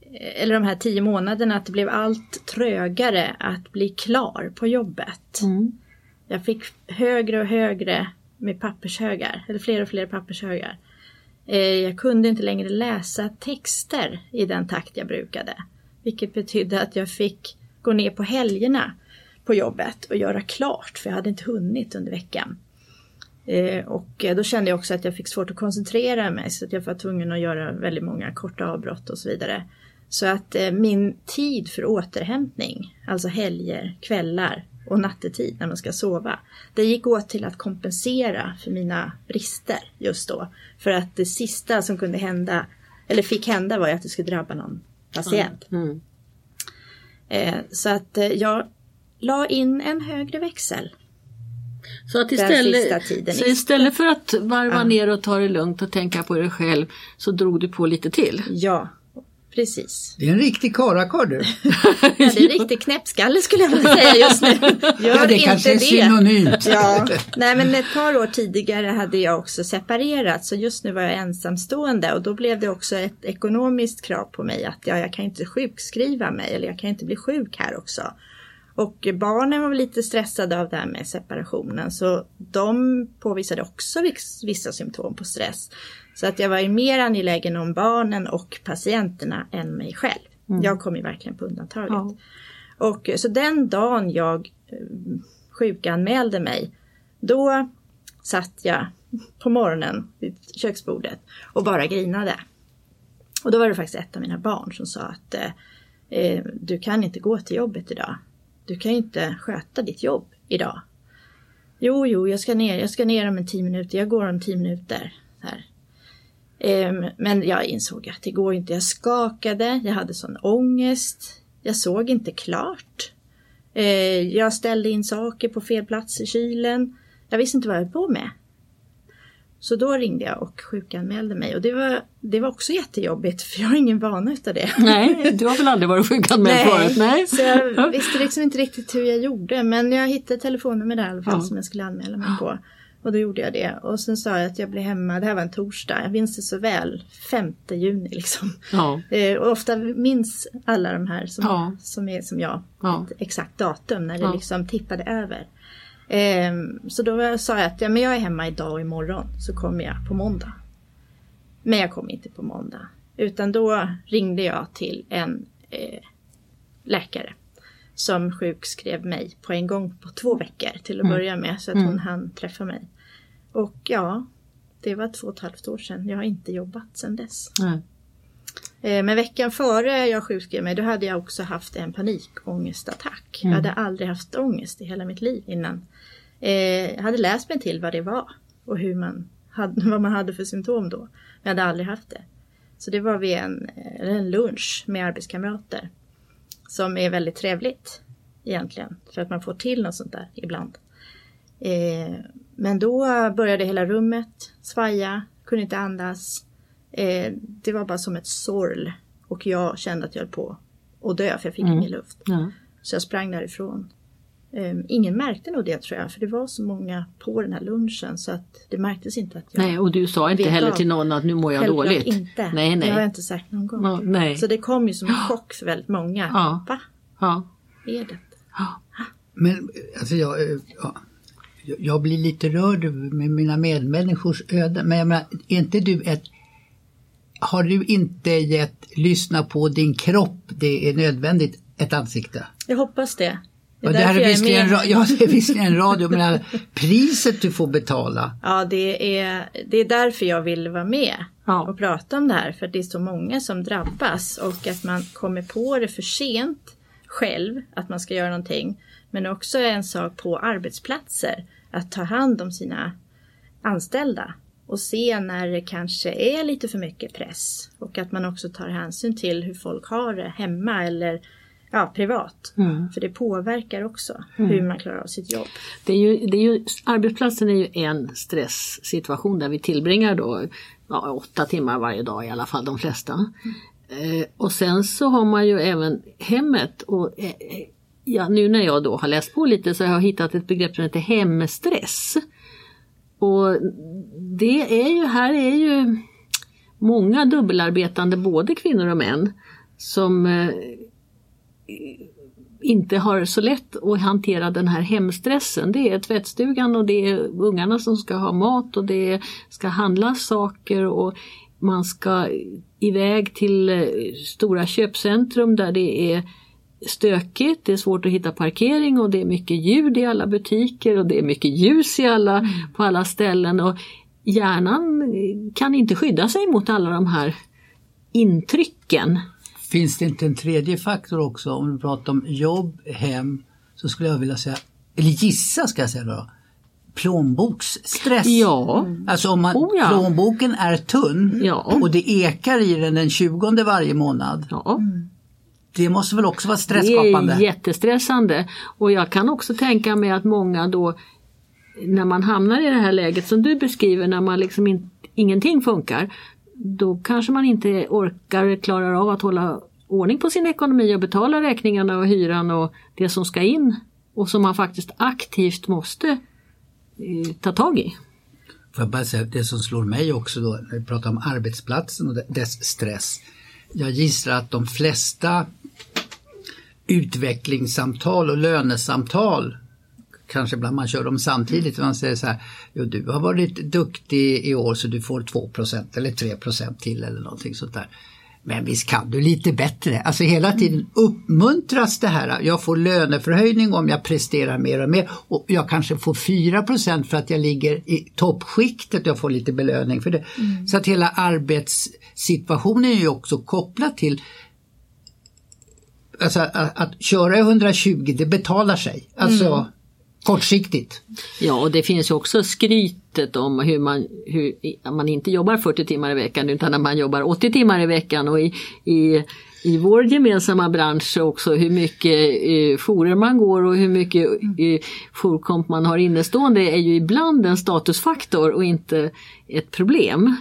[0.00, 4.66] eh, eller de här tio månaderna, att det blev allt trögare att bli klar på
[4.66, 5.40] jobbet.
[5.42, 5.72] Mm.
[6.28, 10.78] Jag fick högre och högre med pappershögar, eller fler och fler pappershögar.
[11.46, 15.54] Eh, jag kunde inte längre läsa texter i den takt jag brukade.
[16.06, 18.94] Vilket betydde att jag fick gå ner på helgerna
[19.44, 22.58] på jobbet och göra klart, för jag hade inte hunnit under veckan.
[23.46, 26.64] Eh, och eh, då kände jag också att jag fick svårt att koncentrera mig så
[26.64, 29.64] att jag var tvungen att göra väldigt många korta avbrott och så vidare.
[30.08, 35.92] Så att eh, min tid för återhämtning, alltså helger, kvällar och nattetid när man ska
[35.92, 36.38] sova,
[36.74, 40.48] det gick åt till att kompensera för mina brister just då.
[40.78, 42.66] För att det sista som kunde hända,
[43.08, 44.80] eller fick hända var ju att det skulle drabba någon
[45.16, 45.66] patient.
[45.72, 46.00] Mm.
[47.28, 48.66] Eh, så att eh, jag
[49.20, 50.90] la in en högre växel.
[52.12, 54.84] Så, att istället, så istället för att varva Ja.
[54.84, 58.10] ner och ta det lugnt och tänka på dig själv så drog du på lite
[58.10, 58.42] till.
[58.48, 58.88] Ja,
[59.56, 60.14] precis.
[60.18, 61.36] Det är en riktig karakar du.
[62.02, 64.48] Ja, det är en riktig knäppskalle skulle jag vilja säga just nu.
[65.06, 65.80] Gör Ja, det inte kanske är det.
[65.80, 66.66] synonymt.
[66.66, 71.02] Ja, nej men ett par år tidigare hade jag också separerat så just nu var
[71.02, 75.12] jag ensamstående och då blev det också ett ekonomiskt krav på mig att ja, jag
[75.12, 78.02] kan inte sjukskriva mig eller jag kan inte bli sjuk här också.
[78.74, 84.40] Och barnen var lite stressade av det här med separationen så de påvisade också viss-
[84.46, 85.70] vissa symptom på stress.
[86.16, 90.20] Så att jag var ju mer angelägen om barnen och patienterna än mig själv.
[90.62, 91.90] Jag kom ju verkligen på undantaget.
[91.90, 92.16] Ja.
[92.78, 94.78] Och så den dagen jag eh,
[95.50, 96.70] sjukanmälde mig,
[97.20, 97.68] då
[98.22, 98.86] satt jag
[99.38, 101.18] på morgonen vid köksbordet
[101.52, 102.34] och bara grinade.
[103.44, 105.50] Och då var det faktiskt ett av mina barn som sa att eh,
[106.20, 108.16] eh, du kan inte gå till jobbet idag.
[108.64, 110.80] Du kan inte sköta ditt jobb idag.
[111.78, 114.40] Jo, jo, jag ska ner, jag ska ner om en tio minuter, jag går om
[114.40, 115.14] tio minuter.
[115.40, 115.66] Här.
[116.58, 118.72] Ehm, Men jag insåg att det går inte.
[118.72, 121.42] Jag skakade, jag hade sån ångest.
[121.62, 123.12] Jag såg inte klart.
[123.74, 123.84] Eh,
[124.36, 126.96] Jag ställde in saker på fel plats i kylen.
[127.28, 128.30] Jag visste inte vad jag höll på med.
[129.60, 133.60] Så då ringde jag och sjukanmälde mig och det var, det var också jättejobbigt för
[133.62, 134.70] jag har ingen vana utav det.
[134.78, 136.96] Nej, du har väl aldrig varit sjukanmäld förut?
[136.96, 137.26] Nej.
[137.26, 141.10] Så jag visste liksom inte riktigt hur jag gjorde men jag hittade telefonnummer där i
[141.10, 141.40] alla fall Ja.
[141.40, 142.58] som jag skulle anmäla mig på.
[143.06, 145.34] Och då gjorde jag det och sen sa jag att jag blev hemma, det här
[145.34, 148.52] var en torsdag, jag minns det så väl, 5 juni liksom.
[148.72, 149.00] Ja.
[149.10, 151.72] Eh, och ofta minns alla de här som, Ja.
[151.80, 153.06] som är som jag, Ja.
[153.10, 155.46] ett exakt datum när det liksom tippade över.
[156.08, 159.54] Ehm, så då sa jag att ja, men jag är hemma idag och imorgon så
[159.54, 160.52] kommer jag på måndag.
[161.62, 162.88] Men jag kom inte på måndag.
[163.16, 166.00] Utan då ringde jag till en eh,
[166.84, 167.32] läkare
[167.94, 171.76] som sjukskrev mig på en gång på två veckor till att börja med så att
[171.76, 172.82] hon hann träffa mig.
[173.56, 174.26] Och ja,
[174.80, 176.08] det var två och ett halvt år sedan.
[176.08, 177.50] Jag har inte jobbat sedan dess.
[177.60, 177.80] Nej.
[178.82, 183.40] Eh, Men veckan före jag sjukskrev mig då hade jag också haft en panikångestattack.
[183.42, 185.86] Jag hade aldrig haft ångest i hela mitt liv innan.
[186.40, 188.28] Eh, Jag hade läst mig till vad det var
[188.64, 190.98] och hur man hade, vad man hade för symptom då.
[190.98, 191.08] Men
[191.42, 192.22] jag hade aldrig haft det.
[192.78, 195.90] Så det var vid en, eh, en lunch med arbetskamrater.
[196.68, 198.02] Som är väldigt trevligt
[198.44, 198.96] egentligen.
[199.14, 200.78] För att man får till något sånt där ibland.
[202.56, 202.98] Men då
[203.36, 206.44] började hela rummet svaja, kunde inte andas.
[206.92, 208.90] Eh, det var bara som ett sorl.
[209.28, 210.56] Och jag kände att jag höll på
[211.04, 212.18] att dö för jag fick ingen luft.
[212.26, 212.50] Ja.
[212.82, 213.92] Så jag sprang därifrån.
[214.52, 217.60] Eh, ingen märkte nog det tror jag, för det var så många på den här
[217.60, 219.62] lunchen så att det märktes inte att jag...
[219.62, 220.74] Nej, och du sa inte heller av.
[220.76, 222.06] till någon att nu mår jag Självklart dåligt.
[222.06, 222.50] inte.
[222.54, 223.04] Nej, Det har jag nej.
[223.04, 223.84] inte sagt någon gång.
[223.84, 224.36] Ja, nej.
[224.36, 226.26] Så det kom ju som en chock för väldigt många.
[226.34, 226.64] Ja.
[226.68, 226.80] Va?
[227.20, 227.48] Ja.
[227.86, 228.18] Är det?
[228.58, 228.66] Ja.
[229.34, 230.96] Men alltså jag, eh, ja,
[231.78, 234.88] jag- blir lite rörd med mina medmänniskors öden.
[234.88, 236.22] Men jag menar, är inte du ett...
[237.40, 242.46] Har du inte gett lyssna på din kropp, det är nödvändigt, ett ansikte?
[242.66, 243.38] Jag hoppas det.
[243.80, 246.38] Det är det här är visserligen, ra- ja, det är visserligen radio, men
[246.74, 248.36] priset du får betala.
[248.42, 251.62] Ja, det är, det är därför jag vill vara med Ja.
[251.70, 252.52] och prata om det här.
[252.52, 256.76] För det är så många som drabbas och att man kommer på det för sent
[257.06, 258.80] själv, att man ska göra någonting.
[259.10, 261.44] Men också en sak på arbetsplatser,
[261.76, 262.92] att ta hand om sina
[263.62, 264.34] anställda
[264.66, 267.70] och se när det kanske är lite för mycket press.
[267.78, 271.20] Och att man också tar hänsyn till hur folk har det hemma eller
[271.70, 272.54] ja, privat.
[272.56, 272.88] Mm.
[272.88, 275.46] För det påverkar också hur man klarar av sitt jobb.
[275.84, 280.42] Det är ju, det är ju, arbetsplatsen är ju en stresssituation där vi tillbringar då
[280.88, 283.32] ja, åtta timmar varje dag i alla fall de flesta.
[283.88, 287.66] Eh, och sen så har man ju även hemmet och eh, eh,
[288.08, 290.74] ja, nu när jag då har läst på lite så har jag hittat ett begrepp
[290.74, 292.16] som heter hemstress.
[293.18, 293.56] Och
[294.38, 295.96] det är ju, här är ju
[296.78, 299.32] många dubbelarbetande både kvinnor och män
[299.76, 300.50] som eh,
[302.60, 305.72] inte har så lätt att hantera den här hemstressen.
[305.72, 310.26] Det är tvättstugan och det är ungarna som ska ha mat och det ska handlas
[310.26, 311.14] saker och
[311.58, 312.28] man ska
[312.80, 313.86] iväg till eh,
[314.24, 316.22] stora köpcentrum där det är
[316.88, 320.98] stökigt, det är svårt att hitta parkering och det är mycket ljud i alla butiker
[320.98, 323.76] och det är mycket ljus i alla, på alla ställen och
[324.24, 325.02] hjärnan
[325.54, 327.34] kan inte skydda sig mot alla de här
[328.12, 329.20] intrycken
[329.70, 333.42] Finns det inte en tredje faktor också om du pratar om jobb, hem
[333.74, 334.56] så skulle jag vilja säga,
[334.96, 336.30] eller gissa ska jag säga då,
[336.94, 338.26] plånboksstress.
[338.26, 338.86] Ja.
[339.06, 339.88] Alltså om man, Oh ja.
[339.88, 341.78] plånboken är tunn Ja.
[341.82, 344.46] och det ekar i den den 20 varje månad.
[344.50, 344.80] ja.
[345.76, 347.32] Det måste väl också vara Det stressskapande?
[347.32, 348.48] är jättestressande.
[348.78, 350.94] Och jag kan också tänka mig att många då
[351.82, 355.60] när man hamnar i det här läget som du beskriver när man liksom in, ingenting
[355.60, 356.14] funkar.
[356.54, 361.42] Då kanske man inte orkar, klarar av att hålla ordning på sin ekonomi och betala
[361.42, 363.76] räkningarna och hyran och det som ska in
[364.14, 367.96] och som man faktiskt aktivt måste eh, ta tag i.
[368.72, 372.08] Får jag bara säga, det som slår mig också då när vi pratar om arbetsplatsen
[372.08, 373.20] och dess stress.
[373.72, 375.46] Jag gissar att de flesta
[376.86, 379.56] utvecklingssamtal och lönesamtal
[380.26, 381.78] Kanske ibland man kör dem samtidigt.
[381.78, 385.96] Man säger så här, jo, du har varit duktig i år så du får 2%
[385.96, 387.88] eller 3% till eller någonting sånt där.
[388.42, 390.00] Men visst kan du lite bättre.
[390.00, 392.40] Alltså hela tiden uppmuntras det här.
[392.40, 397.16] Jag får löneförhöjning om jag presterar mer och mer och jag kanske får 4% för
[397.16, 399.06] att jag ligger i toppskiktet.
[399.06, 400.24] Jag får lite belöning för det.
[400.66, 404.22] Så att hela arbetssituationen är ju också kopplad till
[406.20, 409.08] Alltså att, att köra i 120 det betalar sig.
[409.16, 409.66] Alltså
[410.26, 411.02] kortsiktigt.
[411.40, 414.54] Ja, och det finns också skrytet om hur man, hur
[414.90, 418.28] man inte jobbar 40 timmar i veckan utan att man jobbar 80 timmar i veckan
[418.28, 419.24] och i, i,
[419.64, 424.26] i vår gemensamma bransch också hur mycket eh, jourer man går och hur mycket
[424.58, 424.80] eh,
[425.12, 429.10] jourkomp man har innestående är ju ibland en statusfaktor och inte
[429.48, 430.36] ett problem.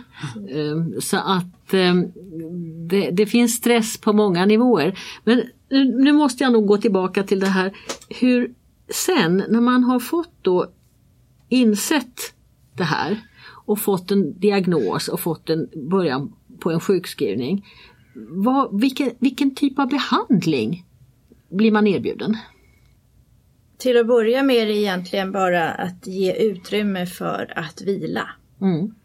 [0.49, 1.95] Eh, så att eh,
[2.89, 4.99] det, det finns stress på många nivåer.
[5.23, 7.73] Men nu, nu måste jag nog gå tillbaka till det här
[8.09, 8.53] hur
[8.89, 10.67] sen när man har fått då
[11.49, 12.33] insett
[12.77, 13.19] det här
[13.65, 17.65] och fått en diagnos och fått en början på en sjukskrivning.
[18.15, 20.85] Vad, vilken, vilken typ av behandling
[21.49, 22.37] blir man erbjuden?
[23.77, 28.29] Till att börja med är det egentligen bara att ge utrymme för att vila.
[28.61, 28.95] Mm.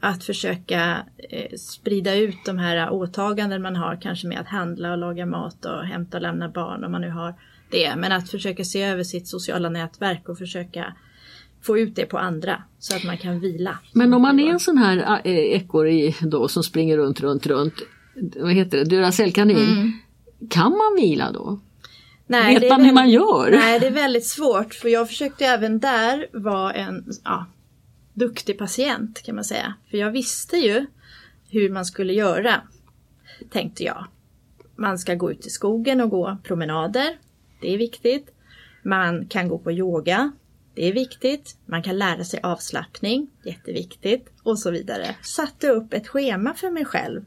[0.00, 0.96] Att försöka
[1.30, 5.64] eh, sprida ut de här åtaganden man har kanske med att handla och laga mat
[5.64, 7.34] och hämta och lämna barn om man nu har
[7.70, 7.96] det.
[7.96, 10.94] Men att försöka se över sitt sociala nätverk och försöka
[11.62, 13.78] få ut det på andra så att man kan vila.
[13.92, 17.74] Men om man är en sån här äh, ekorre då som springer runt, runt, runt,
[18.36, 19.92] vad heter det, Duracellkanin.
[20.50, 21.60] Kan man vila då?
[22.26, 23.50] Nej, Vet man hur man gör?
[23.50, 27.46] Nej, det är väldigt svårt för jag försökte även där vara en ja,
[28.14, 29.74] duktig patient kan man säga.
[29.90, 30.86] För jag visste ju
[31.50, 32.60] hur man skulle göra,
[33.50, 34.06] tänkte jag.
[34.76, 37.18] Man ska gå ut i skogen och gå promenader.
[37.60, 38.26] Det är viktigt.
[38.82, 40.32] Man kan gå på yoga.
[40.74, 41.56] Det är viktigt.
[41.66, 43.30] Man kan lära sig avslappning.
[43.44, 44.28] Jätteviktigt.
[44.42, 45.16] Och så vidare.
[45.22, 47.22] Satte upp ett schema för mig själv.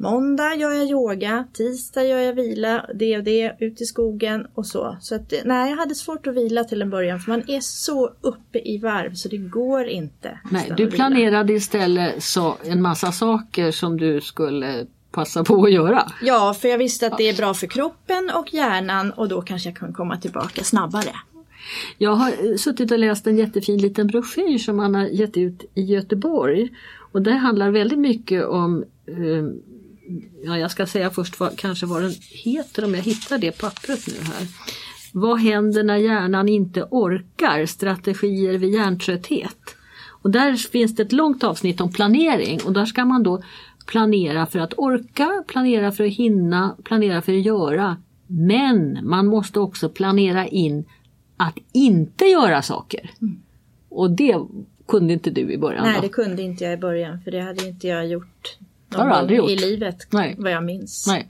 [0.00, 4.66] Måndag gör jag yoga, tisdag gör jag vila, det och det, ut i skogen och
[4.66, 4.96] så.
[5.00, 8.12] Så att, nej, jag hade svårt att vila till en början för man är så
[8.20, 10.38] uppe i varv så det går inte.
[10.50, 16.12] Nej, du planerade istället så en massa saker som du skulle passa på att göra.
[16.22, 19.68] Ja, för jag visste att det är bra för kroppen och hjärnan och då kanske
[19.68, 21.12] jag kan komma tillbaka snabbare.
[21.98, 25.82] Jag har suttit och läst en jättefin liten broschyr som man har gett ut i
[25.82, 26.68] Göteborg.
[27.12, 29.44] Och det handlar väldigt mycket om, eh,
[30.44, 34.06] ja jag ska säga först vad, kanske vad den heter om jag hittar det pappret
[34.06, 34.46] nu här.
[35.12, 37.66] Vad händer när hjärnan inte orkar?
[37.66, 39.76] Strategier vid hjärntrötthet.
[40.22, 43.42] Och där finns det ett långt avsnitt om planering och där ska man då
[43.86, 47.96] planera för att orka, planera för att hinna, planera för att göra.
[48.26, 50.84] Men man måste också planera in
[51.36, 53.10] att inte göra saker.
[53.88, 54.36] Och det
[54.88, 55.84] kunde inte du i början?
[55.84, 56.00] Nej, då?
[56.00, 58.58] det kunde inte jag i början för det hade inte jag gjort
[58.94, 59.60] har du aldrig gång i gjort.
[59.60, 60.34] livet Nej.
[60.38, 61.06] vad jag minns.
[61.06, 61.28] Nej.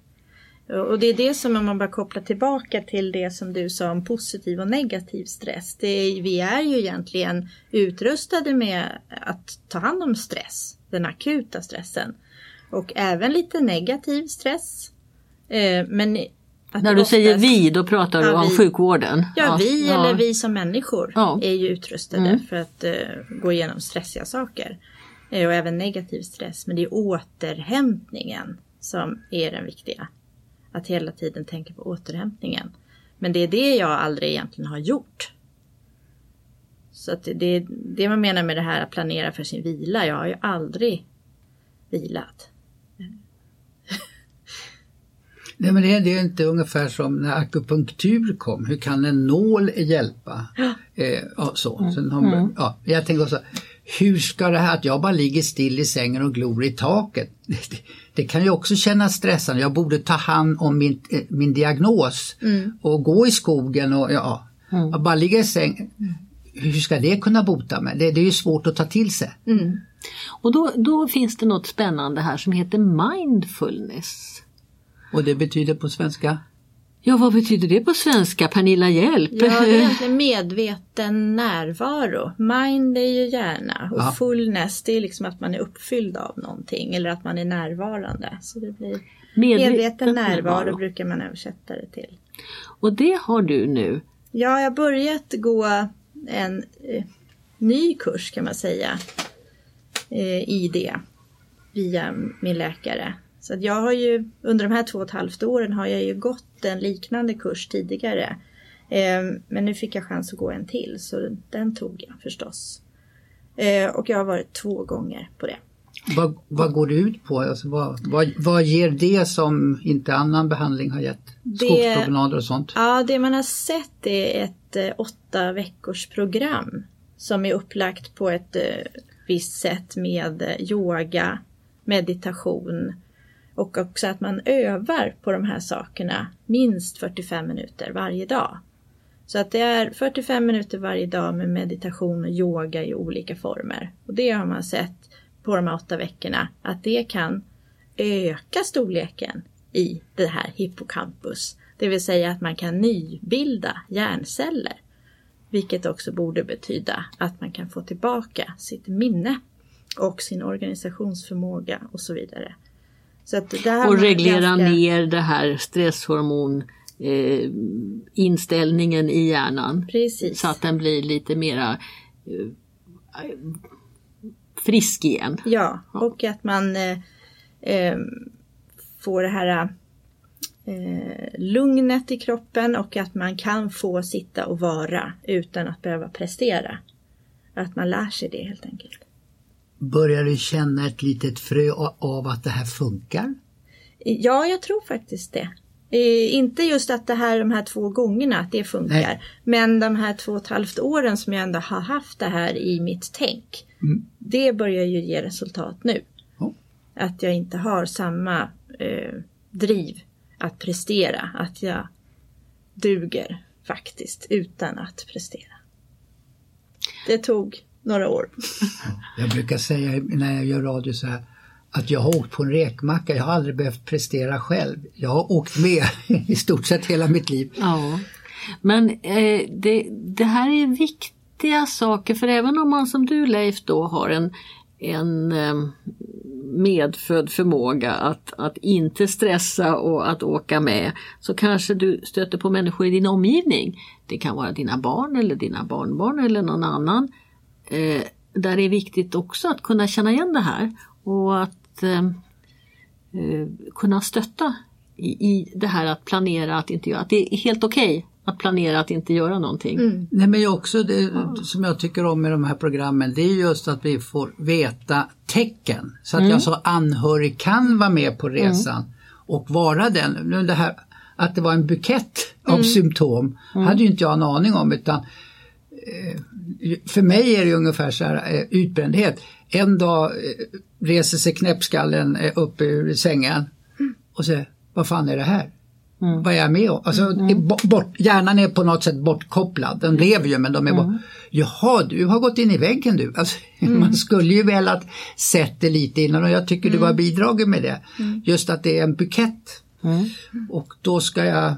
[0.90, 3.90] Och det är det som om man bara kopplar tillbaka till det som du sa
[3.90, 5.74] om positiv och negativ stress.
[5.76, 11.62] Det är, vi är ju egentligen utrustade med att ta hand om stress, den akuta
[11.62, 12.14] stressen.
[12.70, 14.90] Och även lite negativ stress.
[15.48, 16.12] Eh, men
[16.72, 18.56] När du säger vi, då pratar du Ja, om vi.
[18.56, 19.24] sjukvården?
[19.36, 19.94] Ja, vi ja.
[20.04, 21.40] eller vi som människor Ja.
[21.42, 22.40] är ju utrustade Mm.
[22.48, 22.92] för att eh,
[23.42, 24.78] gå igenom stressiga saker.
[25.30, 26.66] Eh, och även negativ stress.
[26.66, 30.08] Men det är återhämtningen som är den viktiga.
[30.72, 32.70] Att hela tiden tänka på återhämtningen.
[33.18, 35.32] Men det är det jag aldrig egentligen har gjort.
[36.92, 39.62] Så att det- det är det man menar med det här att planera för sin
[39.62, 40.06] vila.
[40.06, 41.06] Jag har ju aldrig
[41.90, 42.48] vilat.
[45.56, 48.64] Nej, men det, är- det är inte ungefär som när akupunktur kom.
[48.66, 50.46] Hur kan en nål hjälpa?
[50.94, 51.90] Eh, ja, så.
[51.94, 53.38] Sen har, man- ja, jag tänker också,
[53.98, 57.30] hur ska det här att jag bara ligger still i sängen och glor i taket?
[57.46, 57.82] Det,
[58.14, 59.62] det kan ju också kännas stressande.
[59.62, 62.36] Jag borde ta hand om min, eh, min diagnos
[62.82, 65.02] och gå i skogen och ja, mm.
[65.02, 65.90] bara ligga i sängen.
[66.54, 67.98] Hur ska det kunna bota mig?
[67.98, 69.30] Det, det är ju svårt att ta till sig.
[69.46, 69.80] Mm.
[70.42, 74.42] Och då, då finns det något spännande här som heter mindfulness.
[75.12, 76.38] Och det betyder på svenska?
[77.00, 78.48] Ja, vad betyder det på svenska?
[78.48, 79.30] Pernilla, hjälp!
[79.32, 82.32] Ja, det är egentligen medveten närvaro.
[82.38, 84.14] Mind är ju hjärna och ja.
[84.18, 88.38] fullness det är liksom att man är uppfylld av någonting eller att man är närvarande.
[88.42, 88.98] Så det blir
[89.34, 92.18] medveten, medveten närvaro, närvaro brukar man översätta det till.
[92.80, 94.00] Och det har du nu?
[94.30, 95.88] Ja, jag har börjat gå
[96.28, 97.04] en eh,
[97.58, 98.98] ny kurs kan man säga
[100.10, 100.94] eh, i det
[101.72, 103.14] via min läkare.
[103.40, 106.04] Så att jag har ju under de här två och ett halvt åren har jag
[106.04, 108.36] ju gått en liknande kurs tidigare.
[108.88, 112.82] Eh, men nu fick jag chans att gå en till så den tog jag förstås.
[113.56, 115.56] Eh, och jag har varit två gånger på det.
[116.16, 117.40] Vad, vad går det ut på?
[117.40, 121.20] Alltså, vad, vad, vad ger det som inte annan behandling har gett?
[121.56, 122.72] Skogspromenader och sånt?
[122.74, 126.82] Ja, det man har sett är ett eh, åtta veckors program
[127.16, 131.38] som är upplagt på ett eh, visst sätt med eh, yoga,
[131.84, 132.92] meditation,
[133.58, 138.58] och också att man övar på de här sakerna minst 45 minuter varje dag.
[139.26, 143.92] Så att det är 45 minuter varje dag med meditation och yoga i olika former.
[144.06, 145.10] Och det har man sett
[145.42, 147.44] på de här åtta veckorna att det kan
[147.96, 149.42] öka storleken
[149.72, 151.56] i det här hippocampus.
[151.76, 154.80] Det vill säga att man kan nybilda hjärnceller.
[155.50, 159.40] Vilket också borde betyda att man kan få tillbaka sitt minne
[159.98, 162.54] och sin organisationsförmåga och så vidare
[163.88, 164.68] och reglera ganska...
[164.68, 166.64] ner det här stresshormon
[166.98, 167.50] eh,
[168.14, 169.86] inställningen i hjärnan.
[169.92, 170.40] Precis.
[170.40, 171.78] Så att den blir lite mera
[172.26, 172.46] eh,
[174.64, 175.36] frisk igen.
[175.44, 176.98] Ja, och att man eh,
[177.60, 177.98] eh,
[179.00, 179.68] får det här
[180.64, 186.08] eh, lugnet i kroppen och att man kan få sitta och vara utan att behöva
[186.08, 186.78] prestera.
[187.54, 189.07] Att man lär sig det helt enkelt.
[189.78, 193.34] Börjar du känna ett litet frö av att det här funkar?
[193.98, 195.48] Ja, jag tror faktiskt det.
[195.90, 198.94] Eh, inte just att det här de här två gångerna att det funkar.
[198.94, 199.22] Nej.
[199.44, 202.56] Men de här två och ett halvt åren som jag ändå har haft det här
[202.56, 203.66] i mitt tänk.
[203.82, 204.06] Mm.
[204.18, 206.02] Det börjar ju ge resultat nu.
[206.38, 206.52] Oh.
[206.94, 209.14] Att jag inte har samma eh,
[209.50, 210.00] driv
[210.38, 211.30] att prestera.
[211.34, 211.88] Att jag
[212.74, 215.52] duger faktiskt utan att prestera.
[217.06, 218.28] Det tog några år.
[219.18, 221.22] Jag brukar säga när jag gör radio så här
[221.70, 224.78] att jag har åkt på en räkmacka, jag har aldrig behövt prestera själv.
[224.94, 225.84] Jag har åkt med
[226.28, 227.52] i stort sett hela mitt liv.
[227.54, 227.98] Ja.
[228.60, 233.64] Men eh, det, det, här är viktiga saker för även om man som du Leif
[233.64, 234.32] då har en,
[234.78, 235.54] en eh,
[236.44, 242.50] medfödd förmåga att, att inte stressa och att åka med så kanske du stöter på
[242.50, 243.78] människor i din omgivning.
[244.06, 247.08] Det kan vara dina barn eller dina barnbarn eller någon annan
[247.70, 248.02] eh,
[248.32, 250.72] där det är viktigt också att kunna känna igen det här
[251.04, 252.04] och att eh,
[253.12, 254.54] eh, kunna stötta
[254.96, 258.04] i, i det här att planera att inte göra, att det är helt okej okay
[258.24, 259.78] att planera att inte göra någonting.
[259.78, 260.06] Mm.
[260.10, 261.10] Nej men också det
[261.44, 265.08] som jag tycker om med de här programmen det är just att vi får veta
[265.26, 265.96] tecken.
[266.02, 266.30] Så att mm.
[266.30, 268.92] jag som anhörig kan vara med på resan mm.
[269.10, 270.46] och vara den.
[270.46, 270.76] Det här,
[271.16, 272.64] att det var en bukett av mm.
[272.64, 273.66] symptom mm.
[273.66, 275.00] hade ju inte jag en aning om utan
[275.86, 276.20] Eh,
[276.86, 279.20] för mig är det ungefär så här eh, utbrändhet.
[279.48, 283.44] En dag eh, reser sig knäppskallen upp ur sängen
[284.14, 285.50] och säger, vad fan är det här?
[286.02, 286.22] Mm.
[286.22, 286.82] Vad är jag med om?
[286.84, 287.48] Alltså, mm.
[287.48, 289.80] bort, hjärnan är på något sätt bortkopplad.
[289.80, 290.86] Den lever ju men de är mm.
[290.86, 291.00] bort.
[291.30, 293.12] Jaha, du har gått in i väggen du.
[293.16, 293.80] Alltså, mm.
[293.80, 294.86] Man skulle ju velat
[295.16, 296.80] sett det lite innan och jag tycker mm.
[296.80, 297.80] du har bidragit med det.
[297.98, 298.22] Mm.
[298.24, 299.62] Just att det är en bukett.
[299.84, 300.04] Mm.
[300.50, 301.54] Och då ska jag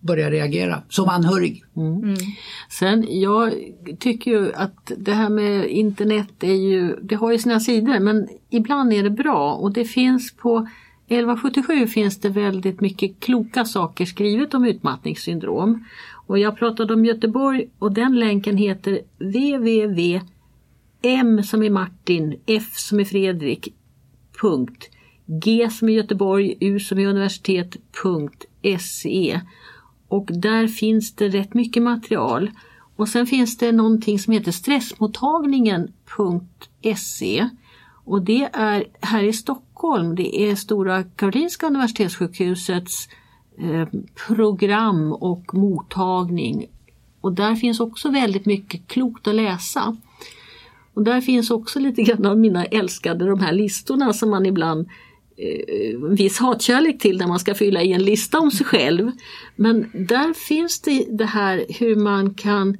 [0.00, 1.64] börja reagera som anhörig.
[1.76, 2.02] Mm.
[2.02, 2.16] Mm.
[2.68, 3.54] Sen jag
[3.98, 8.28] tycker ju att det här med internet är ju, det har ju sina sidor men
[8.50, 10.68] ibland är det bra och det finns på
[11.08, 15.84] 1177 finns det väldigt mycket kloka saker skrivet om utmattningssyndrom.
[16.26, 20.20] Och jag pratade om Göteborg och den länken heter www
[21.02, 23.74] M som är Martin, F som är Fredrik,
[24.40, 24.90] punkt
[25.26, 29.40] G som är Göteborg, U som är universitet.se.
[30.10, 32.50] Och där finns det rätt mycket material.
[32.96, 37.48] Och sen finns det någonting som heter stressmottagningen.se.
[38.04, 43.08] Och det är här i Stockholm, det är Stora Karolinska Universitetssjukhusets
[43.58, 43.88] eh,
[44.26, 46.66] program och mottagning.
[47.20, 49.96] Och där finns också väldigt mycket klokt att läsa.
[50.94, 54.88] Och där finns också lite grann av mina älskade de här listorna som man ibland
[55.40, 59.10] eh, viss hatkärlek till när man ska fylla i en lista om sig själv.
[59.56, 62.76] Men där finns det det här hur man kan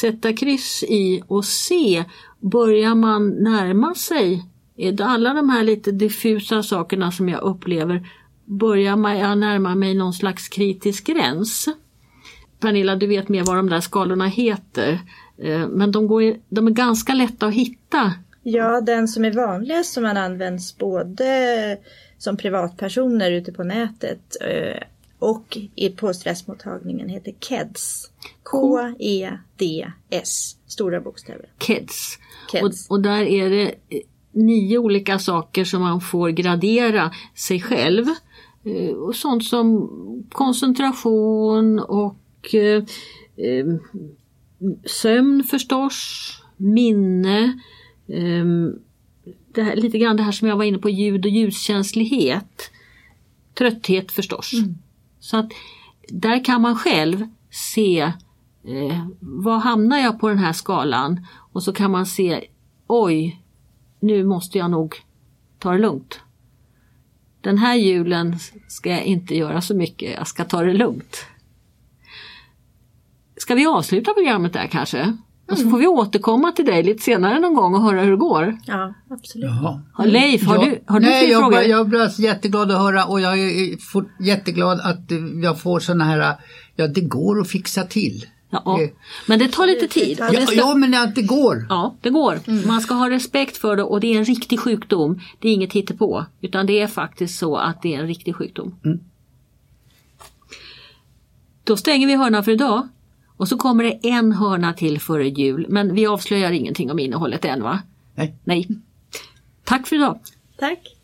[0.00, 2.04] sätta kryss i och se,
[2.40, 4.44] börjar man närma sig
[5.00, 8.08] alla de här lite diffusa sakerna som jag upplever,
[8.44, 11.68] börjar man jag närma mig någon slags kritisk gräns.
[12.60, 15.00] Pernilla, du vet mer vad de där skalorna heter.
[15.38, 18.12] Eh, men de, går, de är ganska lätta att hitta.
[18.46, 21.78] Ja, den som är vanligast som man används både
[22.18, 24.82] som privatpersoner ute på nätet eh,
[25.18, 25.58] och
[25.96, 28.10] på stressmottagningen heter KEDS.
[28.42, 29.36] K-E-D-S,
[30.66, 31.46] stora bokstäver.
[31.58, 32.18] KEDS.
[32.52, 32.90] KEDS.
[32.90, 34.00] Och, och där är det eh,
[34.32, 38.04] nio olika saker som man får gradera sig själv.
[39.06, 39.90] Och sånt som
[40.32, 42.54] koncentration och
[44.86, 47.60] sömn förstås, minne,
[49.56, 52.70] här, lite grann det här som jag var inne på, ljud och ljuskänslighet.
[53.54, 54.52] Trötthet förstås.
[54.52, 54.74] Mm.
[55.20, 55.52] Så att
[56.08, 58.00] där kan man själv se
[58.64, 62.44] eh, var hamnar jag på den här skalan och så kan man se
[62.86, 63.40] oj,
[64.00, 64.96] nu måste jag nog
[65.58, 66.20] ta det lugnt.
[67.40, 68.38] Den här julen
[68.68, 71.26] ska jag inte göra så mycket, jag ska ta det lugnt.
[73.36, 75.16] Ska vi avsluta programmet där kanske?
[75.46, 75.52] Mm.
[75.52, 78.16] Och så får vi återkomma till dig lite senare någon gång och höra hur det
[78.16, 78.58] går.
[78.66, 79.50] Ja, absolut.
[79.50, 80.04] Jaha.
[80.04, 81.62] Leif, har ja, du, har du nej, fler jag, frågor?
[81.62, 83.76] Jag blir jätteglad att höra och jag är
[84.22, 85.00] jätteglad att
[85.42, 86.36] jag får sådana här,
[86.76, 88.26] ja det går att fixa till.
[88.50, 88.80] Ja,
[89.26, 90.16] men det tar lite tid.
[90.20, 90.54] Ja, ska...
[90.54, 91.66] ja men att det går.
[91.68, 92.40] Ja, det går.
[92.46, 92.66] Mm.
[92.66, 95.20] Man ska ha respekt för det och det är en riktig sjukdom.
[95.38, 98.74] Det är inget hittepå utan det är faktiskt så att det är en riktig sjukdom.
[98.84, 99.00] Mm.
[101.64, 102.88] Då stänger vi hörnan för idag.
[103.36, 107.44] Och så kommer det en hörna till före jul men vi avslöjar ingenting om innehållet
[107.44, 107.82] än va?
[108.14, 108.34] Nej.
[108.44, 108.68] Nej.
[109.64, 110.20] Tack för idag.
[110.58, 110.96] Tack.